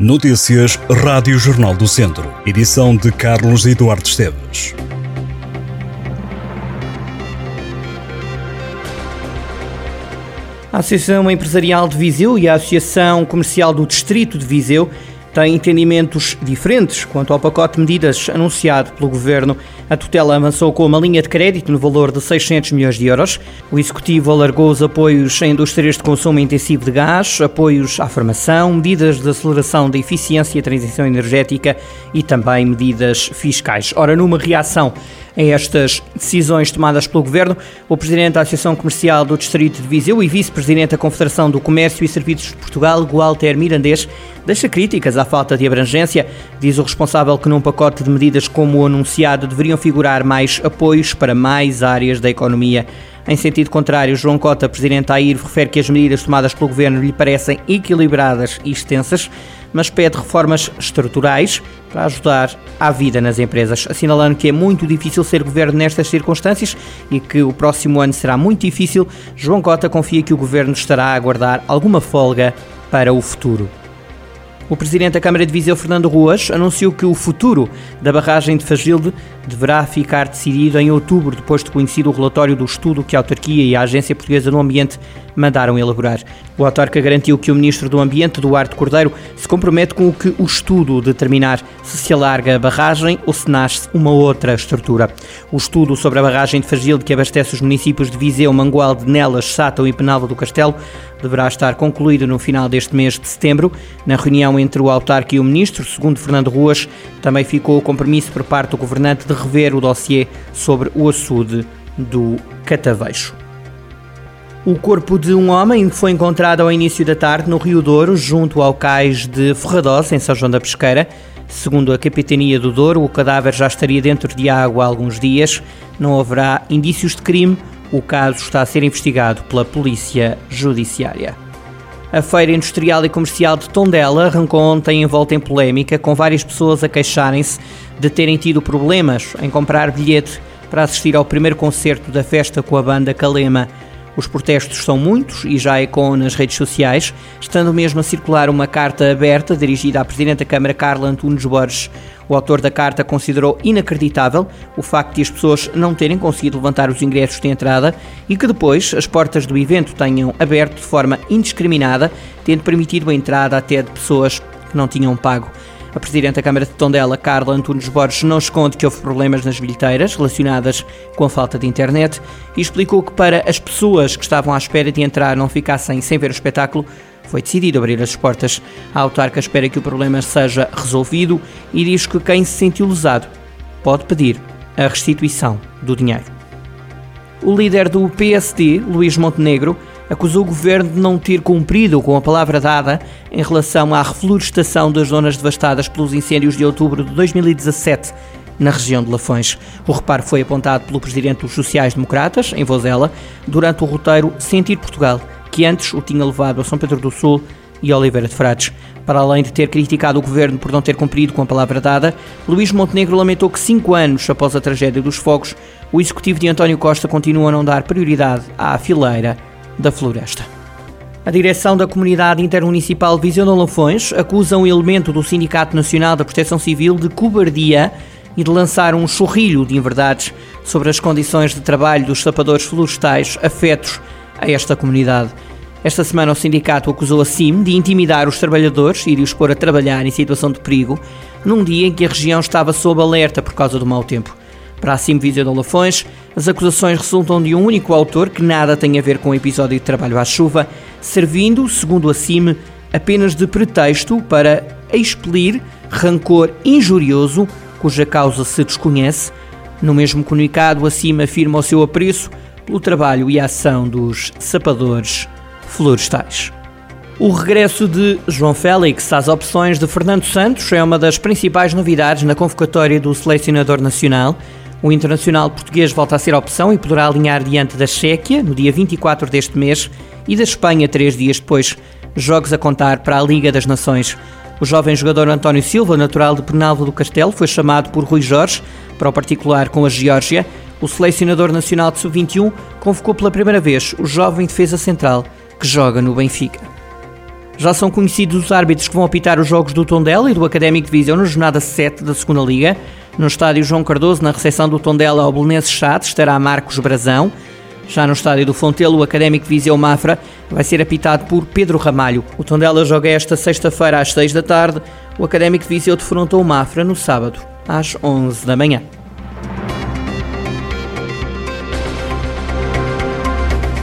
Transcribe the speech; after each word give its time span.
Notícias 0.00 0.78
Rádio 1.02 1.36
Jornal 1.40 1.74
do 1.74 1.88
Centro. 1.88 2.32
Edição 2.46 2.96
de 2.96 3.10
Carlos 3.10 3.66
Eduardo 3.66 4.06
Esteves. 4.06 4.72
A 10.72 10.78
Associação 10.78 11.28
Empresarial 11.28 11.88
de 11.88 11.98
Viseu 11.98 12.38
e 12.38 12.46
a 12.46 12.54
Associação 12.54 13.24
Comercial 13.24 13.74
do 13.74 13.84
Distrito 13.84 14.38
de 14.38 14.46
Viseu 14.46 14.88
têm 15.38 15.54
entendimentos 15.54 16.36
diferentes 16.42 17.04
quanto 17.04 17.32
ao 17.32 17.38
pacote 17.38 17.74
de 17.74 17.80
medidas 17.80 18.28
anunciado 18.28 18.90
pelo 18.92 19.08
Governo. 19.08 19.56
A 19.88 19.96
tutela 19.96 20.34
avançou 20.34 20.72
com 20.72 20.84
uma 20.84 20.98
linha 20.98 21.22
de 21.22 21.28
crédito 21.28 21.70
no 21.70 21.78
valor 21.78 22.10
de 22.10 22.20
600 22.20 22.72
milhões 22.72 22.96
de 22.96 23.06
euros. 23.06 23.38
O 23.70 23.78
Executivo 23.78 24.32
alargou 24.32 24.68
os 24.68 24.82
apoios 24.82 25.40
a 25.40 25.46
indústrias 25.46 25.96
de 25.96 26.02
consumo 26.02 26.40
intensivo 26.40 26.84
de 26.84 26.90
gás, 26.90 27.40
apoios 27.40 28.00
à 28.00 28.08
formação, 28.08 28.74
medidas 28.74 29.20
de 29.20 29.28
aceleração 29.28 29.88
da 29.88 29.96
eficiência 29.96 30.58
e 30.58 30.62
transição 30.62 31.06
energética 31.06 31.76
e 32.12 32.20
também 32.20 32.66
medidas 32.66 33.30
fiscais. 33.32 33.94
Ora, 33.94 34.16
numa 34.16 34.38
reação 34.38 34.92
a 35.38 35.42
estas 35.42 36.02
decisões 36.16 36.72
tomadas 36.72 37.06
pelo 37.06 37.22
Governo, 37.22 37.56
o 37.88 37.96
Presidente 37.96 38.34
da 38.34 38.40
Associação 38.40 38.74
Comercial 38.74 39.24
do 39.24 39.38
Distrito 39.38 39.80
de 39.80 39.86
Viseu 39.86 40.20
e 40.20 40.26
Vice-Presidente 40.26 40.90
da 40.90 40.98
Confederação 40.98 41.48
do 41.48 41.60
Comércio 41.60 42.04
e 42.04 42.08
Serviços 42.08 42.48
de 42.48 42.56
Portugal, 42.56 43.04
Gualter 43.04 43.56
Mirandês, 43.56 44.08
deixa 44.44 44.68
críticas 44.68 45.16
à 45.16 45.24
falta 45.24 45.56
de 45.56 45.64
abrangência. 45.64 46.26
Diz 46.58 46.78
o 46.78 46.82
responsável 46.82 47.38
que 47.38 47.48
num 47.48 47.60
pacote 47.60 48.02
de 48.02 48.10
medidas 48.10 48.48
como 48.48 48.78
o 48.78 48.86
anunciado 48.86 49.46
deveriam 49.46 49.78
figurar 49.78 50.24
mais 50.24 50.60
apoios 50.64 51.14
para 51.14 51.36
mais 51.36 51.84
áreas 51.84 52.18
da 52.18 52.28
economia. 52.28 52.84
Em 53.28 53.36
sentido 53.36 53.68
contrário, 53.68 54.16
João 54.16 54.38
Cota, 54.38 54.68
presidente 54.70 55.08
da 55.08 55.14
AIR, 55.14 55.36
refere 55.36 55.68
que 55.68 55.78
as 55.78 55.90
medidas 55.90 56.22
tomadas 56.22 56.54
pelo 56.54 56.68
governo 56.68 57.00
lhe 57.00 57.12
parecem 57.12 57.60
equilibradas 57.68 58.58
e 58.64 58.70
extensas, 58.70 59.30
mas 59.72 59.90
pede 59.90 60.16
reformas 60.16 60.70
estruturais 60.78 61.62
para 61.90 62.04
ajudar 62.04 62.54
à 62.78 62.90
vida 62.90 63.20
nas 63.20 63.38
empresas, 63.38 63.86
assinalando 63.90 64.36
que 64.36 64.48
é 64.48 64.52
muito 64.52 64.86
difícil 64.86 65.24
ser 65.24 65.42
governo 65.42 65.78
nestas 65.78 66.08
circunstâncias 66.08 66.76
e 67.10 67.18
que 67.20 67.42
o 67.42 67.52
próximo 67.52 68.00
ano 68.00 68.12
será 68.12 68.36
muito 68.36 68.60
difícil. 68.62 69.06
João 69.34 69.62
Cota 69.62 69.88
confia 69.88 70.22
que 70.22 70.34
o 70.34 70.36
governo 70.36 70.72
estará 70.72 71.06
a 71.06 71.14
aguardar 71.14 71.62
alguma 71.66 72.00
folga 72.00 72.54
para 72.90 73.12
o 73.12 73.20
futuro. 73.20 73.68
O 74.70 74.76
presidente 74.76 75.14
da 75.14 75.20
Câmara 75.20 75.46
de 75.46 75.52
Viseu, 75.52 75.74
Fernando 75.74 76.10
Ruas, 76.10 76.50
anunciou 76.50 76.92
que 76.92 77.06
o 77.06 77.14
futuro 77.14 77.70
da 78.02 78.12
barragem 78.12 78.54
de 78.54 78.66
Fagilde 78.66 79.14
deverá 79.46 79.86
ficar 79.86 80.28
decidido 80.28 80.78
em 80.78 80.90
outubro, 80.90 81.34
depois 81.34 81.64
de 81.64 81.70
conhecido 81.70 82.10
o 82.10 82.12
relatório 82.12 82.54
do 82.54 82.66
estudo 82.66 83.02
que 83.02 83.16
a 83.16 83.20
autarquia 83.20 83.64
e 83.64 83.74
a 83.74 83.80
Agência 83.80 84.14
Portuguesa 84.14 84.50
do 84.50 84.58
Ambiente 84.58 85.00
mandaram 85.34 85.78
elaborar. 85.78 86.20
O 86.58 86.64
autarca 86.64 87.00
garantiu 87.00 87.38
que 87.38 87.50
o 87.50 87.54
ministro 87.54 87.88
do 87.88 88.00
Ambiente, 88.00 88.40
Duarte 88.40 88.74
Cordeiro, 88.74 89.12
se 89.36 89.46
compromete 89.46 89.94
com 89.94 90.08
o 90.08 90.12
que 90.12 90.34
o 90.36 90.44
estudo 90.44 91.00
determinar 91.00 91.62
se 91.84 91.96
se 91.96 92.12
alarga 92.12 92.56
a 92.56 92.58
barragem 92.58 93.18
ou 93.24 93.32
se 93.32 93.48
nasce 93.48 93.88
uma 93.94 94.10
outra 94.10 94.52
estrutura. 94.54 95.08
O 95.52 95.56
estudo 95.56 95.96
sobre 95.96 96.18
a 96.18 96.22
barragem 96.22 96.60
de 96.60 96.66
Fagilde, 96.66 97.04
que 97.04 97.12
abastece 97.12 97.54
os 97.54 97.60
municípios 97.60 98.10
de 98.10 98.18
Viseu, 98.18 98.52
Mangualde, 98.52 99.08
Nelas, 99.08 99.44
Sátão 99.44 99.86
e 99.86 99.92
Penalva 99.92 100.26
do 100.26 100.34
Castelo, 100.34 100.74
deverá 101.22 101.46
estar 101.46 101.76
concluído 101.76 102.26
no 102.26 102.38
final 102.38 102.68
deste 102.68 102.94
mês 102.94 103.18
de 103.18 103.28
setembro. 103.28 103.70
Na 104.04 104.16
reunião 104.16 104.57
entre 104.58 104.80
o 104.80 104.90
autarca 104.90 105.34
e 105.34 105.40
o 105.40 105.44
ministro, 105.44 105.84
segundo 105.84 106.18
Fernando 106.18 106.50
Ruas, 106.50 106.88
também 107.22 107.44
ficou 107.44 107.78
o 107.78 107.82
compromisso 107.82 108.32
por 108.32 108.42
parte 108.42 108.70
do 108.70 108.76
governante 108.76 109.26
de 109.26 109.34
rever 109.34 109.74
o 109.74 109.80
dossiê 109.80 110.26
sobre 110.52 110.90
o 110.94 111.08
açude 111.08 111.66
do 111.96 112.36
Cataveixo. 112.64 113.34
O 114.66 114.74
corpo 114.74 115.18
de 115.18 115.32
um 115.32 115.48
homem 115.50 115.88
foi 115.88 116.10
encontrado 116.10 116.60
ao 116.60 116.70
início 116.70 117.04
da 117.04 117.14
tarde 117.14 117.48
no 117.48 117.56
Rio 117.56 117.80
Douro, 117.80 118.16
junto 118.16 118.60
ao 118.60 118.74
cais 118.74 119.26
de 119.26 119.54
Ferradoz, 119.54 120.12
em 120.12 120.18
São 120.18 120.34
João 120.34 120.50
da 120.50 120.60
Pesqueira. 120.60 121.08
Segundo 121.46 121.92
a 121.92 121.98
Capitania 121.98 122.60
do 122.60 122.70
Douro, 122.70 123.02
o 123.02 123.08
cadáver 123.08 123.54
já 123.54 123.66
estaria 123.66 124.02
dentro 124.02 124.34
de 124.36 124.50
água 124.50 124.84
há 124.84 124.86
alguns 124.86 125.18
dias. 125.18 125.62
Não 125.98 126.20
haverá 126.20 126.62
indícios 126.68 127.16
de 127.16 127.22
crime. 127.22 127.56
O 127.90 128.02
caso 128.02 128.40
está 128.40 128.60
a 128.60 128.66
ser 128.66 128.82
investigado 128.82 129.42
pela 129.44 129.64
Polícia 129.64 130.36
Judiciária. 130.50 131.47
A 132.10 132.22
Feira 132.22 132.52
Industrial 132.52 133.04
e 133.04 133.08
Comercial 133.10 133.54
de 133.54 133.68
Tondela 133.68 134.26
arrancou 134.26 134.60
ontem 134.60 135.02
em 135.02 135.06
volta 135.06 135.34
em 135.34 135.40
polémica, 135.40 135.98
com 135.98 136.14
várias 136.14 136.42
pessoas 136.42 136.82
a 136.82 136.88
queixarem-se 136.88 137.60
de 138.00 138.08
terem 138.08 138.38
tido 138.38 138.62
problemas 138.62 139.36
em 139.42 139.50
comprar 139.50 139.90
bilhete 139.90 140.40
para 140.70 140.84
assistir 140.84 141.14
ao 141.14 141.24
primeiro 141.24 141.54
concerto 141.54 142.10
da 142.10 142.24
festa 142.24 142.62
com 142.62 142.78
a 142.78 142.82
banda 142.82 143.12
Calema. 143.12 143.68
Os 144.18 144.26
protestos 144.26 144.84
são 144.84 144.98
muitos 144.98 145.44
e 145.44 145.58
já 145.58 145.80
ecoam 145.80 146.16
nas 146.16 146.34
redes 146.34 146.56
sociais, 146.56 147.14
estando 147.40 147.72
mesmo 147.72 148.00
a 148.00 148.02
circular 148.02 148.50
uma 148.50 148.66
carta 148.66 149.12
aberta 149.12 149.56
dirigida 149.56 150.00
à 150.00 150.04
Presidente 150.04 150.40
da 150.40 150.44
Câmara 150.44 150.74
Carla 150.74 151.06
Antunes 151.06 151.44
Borges. 151.44 151.88
O 152.28 152.34
autor 152.34 152.60
da 152.60 152.68
carta 152.68 153.04
considerou 153.04 153.56
inacreditável 153.62 154.48
o 154.76 154.82
facto 154.82 155.14
de 155.14 155.22
as 155.22 155.30
pessoas 155.30 155.70
não 155.72 155.94
terem 155.94 156.18
conseguido 156.18 156.56
levantar 156.56 156.90
os 156.90 157.00
ingressos 157.00 157.38
de 157.38 157.46
entrada 157.46 157.94
e 158.28 158.36
que 158.36 158.48
depois 158.48 158.92
as 158.92 159.06
portas 159.06 159.46
do 159.46 159.56
evento 159.56 159.94
tenham 159.94 160.34
aberto 160.36 160.74
de 160.74 160.82
forma 160.82 161.16
indiscriminada, 161.30 162.10
tendo 162.44 162.64
permitido 162.64 163.10
a 163.10 163.14
entrada 163.14 163.56
até 163.56 163.82
de 163.82 163.90
pessoas 163.92 164.40
que 164.40 164.76
não 164.76 164.88
tinham 164.88 165.16
pago. 165.16 165.48
A 165.98 166.00
Presidente 166.00 166.36
da 166.36 166.42
Câmara 166.42 166.64
de 166.64 166.70
Tondela, 166.70 167.16
Carla 167.16 167.52
Antunes 167.52 167.88
Borges, 167.88 168.22
não 168.22 168.38
esconde 168.38 168.76
que 168.76 168.86
houve 168.86 169.00
problemas 169.00 169.44
nas 169.44 169.58
bilheteiras 169.58 170.14
relacionadas 170.14 170.86
com 171.16 171.24
a 171.24 171.28
falta 171.28 171.58
de 171.58 171.66
internet 171.66 172.22
e 172.56 172.60
explicou 172.60 173.02
que 173.02 173.10
para 173.10 173.42
as 173.50 173.58
pessoas 173.58 174.14
que 174.14 174.22
estavam 174.22 174.54
à 174.54 174.58
espera 174.58 174.92
de 174.92 175.02
entrar 175.02 175.36
não 175.36 175.48
ficassem 175.48 176.00
sem 176.00 176.16
ver 176.16 176.30
o 176.30 176.32
espetáculo, 176.32 176.86
foi 177.24 177.42
decidido 177.42 177.78
abrir 177.78 178.00
as 178.00 178.14
portas. 178.14 178.62
A 178.94 179.00
autarca 179.00 179.40
espera 179.40 179.68
que 179.68 179.80
o 179.80 179.82
problema 179.82 180.22
seja 180.22 180.70
resolvido 180.72 181.40
e 181.74 181.84
diz 181.84 182.06
que 182.06 182.20
quem 182.20 182.44
se 182.44 182.52
sentiu 182.52 182.86
lesado 182.86 183.26
pode 183.82 184.04
pedir 184.04 184.40
a 184.76 184.86
restituição 184.86 185.60
do 185.82 185.96
dinheiro. 185.96 186.26
O 187.42 187.56
líder 187.56 187.88
do 187.88 188.08
PSD, 188.08 188.78
Luís 188.78 189.16
Montenegro, 189.16 189.76
acusou 190.08 190.42
o 190.42 190.46
governo 190.46 190.90
de 190.90 191.00
não 191.00 191.18
ter 191.18 191.40
cumprido 191.40 192.00
com 192.00 192.16
a 192.16 192.20
palavra 192.20 192.60
dada 192.60 193.00
em 193.30 193.42
relação 193.42 193.94
à 193.94 194.02
reflorestação 194.02 194.90
das 194.90 195.08
zonas 195.08 195.36
devastadas 195.36 195.88
pelos 195.88 196.14
incêndios 196.14 196.56
de 196.56 196.64
outubro 196.64 197.04
de 197.04 197.12
2017 197.14 198.12
na 198.58 198.70
região 198.70 199.02
de 199.02 199.10
Lafões. 199.10 199.56
O 199.86 199.92
reparo 199.92 200.22
foi 200.22 200.40
apontado 200.40 200.84
pelo 200.84 201.00
presidente 201.00 201.42
dos 201.42 201.52
sociais-democratas, 201.52 202.52
em 202.56 202.64
Vozela, 202.64 203.12
durante 203.46 203.84
o 203.84 203.86
roteiro 203.86 204.32
Sentir 204.38 204.76
Portugal, 204.76 205.20
que 205.50 205.64
antes 205.64 205.92
o 205.94 206.02
tinha 206.02 206.24
levado 206.24 206.60
a 206.60 206.64
São 206.64 206.78
Pedro 206.78 206.98
do 206.98 207.10
Sul 207.10 207.42
e 207.82 207.92
Oliveira 207.92 208.26
de 208.26 208.34
Frades. 208.34 208.72
Para 209.06 209.20
além 209.20 209.42
de 209.42 209.52
ter 209.52 209.68
criticado 209.68 210.18
o 210.18 210.22
governo 210.22 210.58
por 210.58 210.72
não 210.72 210.82
ter 210.82 210.94
cumprido 210.96 211.32
com 211.32 211.40
a 211.40 211.46
palavra 211.46 211.80
dada, 211.80 212.14
Luís 212.46 212.72
Montenegro 212.72 213.16
lamentou 213.16 213.48
que 213.48 213.58
cinco 213.58 213.94
anos 213.94 214.28
após 214.28 214.54
a 214.54 214.60
tragédia 214.60 215.00
dos 215.00 215.16
fogos, 215.16 215.54
o 215.90 216.00
executivo 216.00 216.38
de 216.38 216.48
António 216.48 216.76
Costa 216.76 217.08
continua 217.08 217.48
a 217.48 217.52
não 217.52 217.64
dar 217.64 217.84
prioridade 217.84 218.44
à 218.58 218.76
fileira 218.76 219.38
da 219.78 219.92
floresta. 219.92 220.44
A 221.24 221.30
direção 221.30 221.76
da 221.76 221.86
Comunidade 221.86 222.42
Intermunicipal 222.42 223.18
Viseu 223.18 223.44
de 223.44 223.50
Lafões 223.50 224.12
acusa 224.14 224.56
um 224.56 224.66
elemento 224.66 225.12
do 225.12 225.22
Sindicato 225.22 225.76
Nacional 225.76 226.16
da 226.16 226.24
Proteção 226.24 226.58
Civil 226.58 226.94
de 226.94 227.08
cobardia 227.10 227.92
e 228.34 228.42
de 228.42 228.50
lançar 228.50 228.94
um 228.94 229.06
chorrilho 229.06 229.66
de 229.66 229.76
inverdades 229.76 230.32
sobre 230.64 230.88
as 230.88 230.98
condições 230.98 231.54
de 231.54 231.60
trabalho 231.60 232.06
dos 232.06 232.22
sapadores 232.22 232.64
florestais 232.64 233.36
afetos 233.42 234.00
a 234.40 234.50
esta 234.50 234.74
comunidade. 234.74 235.30
Esta 235.84 236.02
semana 236.02 236.32
o 236.32 236.34
sindicato 236.34 236.88
acusou 236.88 237.20
a 237.20 237.24
CIM 237.24 237.62
de 237.62 237.74
intimidar 237.74 238.28
os 238.28 238.38
trabalhadores 238.38 239.06
e 239.06 239.14
de 239.14 239.22
os 239.22 239.32
pôr 239.32 239.50
a 239.50 239.54
trabalhar 239.54 240.06
em 240.06 240.10
situação 240.10 240.50
de 240.50 240.60
perigo, 240.60 240.98
num 241.44 241.62
dia 241.62 241.86
em 241.86 241.92
que 241.92 242.04
a 242.04 242.08
região 242.08 242.40
estava 242.40 242.72
sob 242.72 243.02
alerta 243.02 243.42
por 243.42 243.54
causa 243.54 243.78
do 243.78 243.84
mau 243.84 244.02
tempo. 244.02 244.37
Para 244.80 244.94
a 244.94 244.98
CIM 244.98 245.18
Viseu 245.18 245.44
de 245.44 245.56
Lafões, 245.56 246.06
as 246.36 246.48
acusações 246.48 246.98
resultam 246.98 247.42
de 247.42 247.54
um 247.54 247.64
único 247.64 247.92
autor 247.92 248.28
que 248.28 248.42
nada 248.42 248.76
tem 248.76 248.98
a 248.98 249.02
ver 249.02 249.18
com 249.18 249.30
o 249.30 249.34
episódio 249.34 249.78
de 249.78 249.84
trabalho 249.84 250.18
à 250.18 250.24
chuva, 250.24 250.68
servindo, 251.00 251.68
segundo 251.68 252.08
a 252.08 252.14
CIM, 252.14 252.56
apenas 252.92 253.34
de 253.34 253.46
pretexto 253.46 254.22
para 254.22 254.64
expelir 254.92 255.60
rancor 255.90 256.50
injurioso 256.64 257.46
cuja 257.80 258.06
causa 258.06 258.44
se 258.44 258.64
desconhece. 258.64 259.32
No 259.80 259.94
mesmo 259.94 260.24
comunicado, 260.24 260.86
a 260.86 260.90
CIM 260.90 261.22
afirma 261.22 261.58
o 261.58 261.62
seu 261.62 261.82
apreço 261.82 262.30
pelo 262.66 262.80
trabalho 262.80 263.30
e 263.30 263.38
a 263.38 263.46
ação 263.46 263.88
dos 263.88 264.32
sapadores 264.38 265.28
florestais. 265.68 266.52
O 267.18 267.32
regresso 267.32 267.88
de 267.88 268.18
João 268.28 268.54
Félix 268.54 269.12
às 269.12 269.26
opções 269.26 269.78
de 269.78 269.86
Fernando 269.88 270.24
Santos 270.24 270.70
é 270.72 270.80
uma 270.82 270.98
das 270.98 271.18
principais 271.18 271.74
novidades 271.74 272.22
na 272.22 272.34
convocatória 272.34 273.00
do 273.00 273.12
selecionador 273.12 273.80
nacional. 273.80 274.36
O 274.80 274.92
internacional 274.92 275.50
português 275.50 275.92
volta 275.92 276.14
a 276.14 276.18
ser 276.18 276.34
opção 276.34 276.72
e 276.72 276.78
poderá 276.78 277.08
alinhar 277.08 277.42
diante 277.42 277.76
da 277.76 277.86
Chequia 277.86 278.42
no 278.42 278.54
dia 278.54 278.70
24 278.70 279.28
deste 279.28 279.58
mês 279.58 279.90
e 280.26 280.36
da 280.36 280.44
Espanha 280.44 280.88
três 280.88 281.16
dias 281.16 281.40
depois. 281.40 281.76
Jogos 282.14 282.52
a 282.52 282.58
contar 282.58 283.00
para 283.00 283.18
a 283.18 283.22
Liga 283.22 283.50
das 283.50 283.66
Nações. 283.66 284.16
O 284.60 284.64
jovem 284.64 284.94
jogador 284.94 285.28
António 285.28 285.62
Silva, 285.62 285.96
natural 285.96 286.34
de 286.34 286.42
Penalva 286.42 286.84
do 286.84 286.92
Castelo, 286.92 287.32
foi 287.32 287.46
chamado 287.46 287.90
por 287.90 288.04
Rui 288.04 288.20
Jorge 288.20 288.62
para 288.98 289.08
o 289.08 289.12
particular 289.12 289.68
com 289.68 289.84
a 289.84 289.88
Geórgia. 289.88 290.46
O 290.80 290.86
selecionador 290.86 291.52
nacional 291.52 291.90
de 291.90 291.98
sub-21 291.98 292.52
convocou 292.78 293.14
pela 293.14 293.32
primeira 293.32 293.60
vez 293.60 293.94
o 293.98 294.06
jovem 294.06 294.46
defesa 294.46 294.78
central 294.78 295.24
que 295.58 295.66
joga 295.66 296.00
no 296.00 296.14
Benfica. 296.14 296.77
Já 297.58 297.74
são 297.74 297.90
conhecidos 297.90 298.44
os 298.44 298.52
árbitros 298.52 298.86
que 298.86 298.94
vão 298.94 299.04
apitar 299.04 299.40
os 299.40 299.48
jogos 299.48 299.72
do 299.72 299.84
Tondela 299.84 300.30
e 300.30 300.34
do 300.34 300.44
Académico 300.44 300.86
de 300.86 300.92
Viseu 300.92 301.16
na 301.16 301.24
jornada 301.24 301.58
7 301.58 302.04
da 302.04 302.14
segunda 302.14 302.40
Liga. 302.40 302.76
No 303.18 303.26
estádio 303.26 303.64
João 303.64 303.82
Cardoso, 303.82 304.22
na 304.22 304.30
recepção 304.30 304.68
do 304.68 304.78
Tondela 304.78 305.24
ao 305.24 305.32
Belenenses 305.32 305.72
Chate, 305.72 306.06
estará 306.06 306.38
Marcos 306.38 306.78
Brazão. 306.78 307.32
Já 307.88 308.06
no 308.06 308.12
estádio 308.12 308.46
do 308.46 308.54
Fontelo, 308.54 308.98
o 308.98 309.02
Académico 309.02 309.42
de 309.44 309.48
Viseu 309.48 309.76
Mafra 309.76 310.20
vai 310.48 310.62
ser 310.62 310.80
apitado 310.80 311.24
por 311.24 311.46
Pedro 311.46 311.78
Ramalho. 311.78 312.24
O 312.38 312.44
Tondela 312.44 312.84
joga 312.84 313.08
esta 313.08 313.34
sexta-feira 313.34 314.00
às 314.00 314.12
6 314.12 314.32
da 314.32 314.42
tarde. 314.42 314.80
O 315.18 315.24
Académico 315.24 315.64
de 315.64 315.68
Viseu 315.68 315.96
defronta 315.96 316.36
o 316.36 316.44
Mafra 316.44 316.84
no 316.84 316.94
sábado, 316.94 317.40
às 317.66 317.96
11 318.00 318.46
da 318.46 318.54
manhã. 318.54 318.82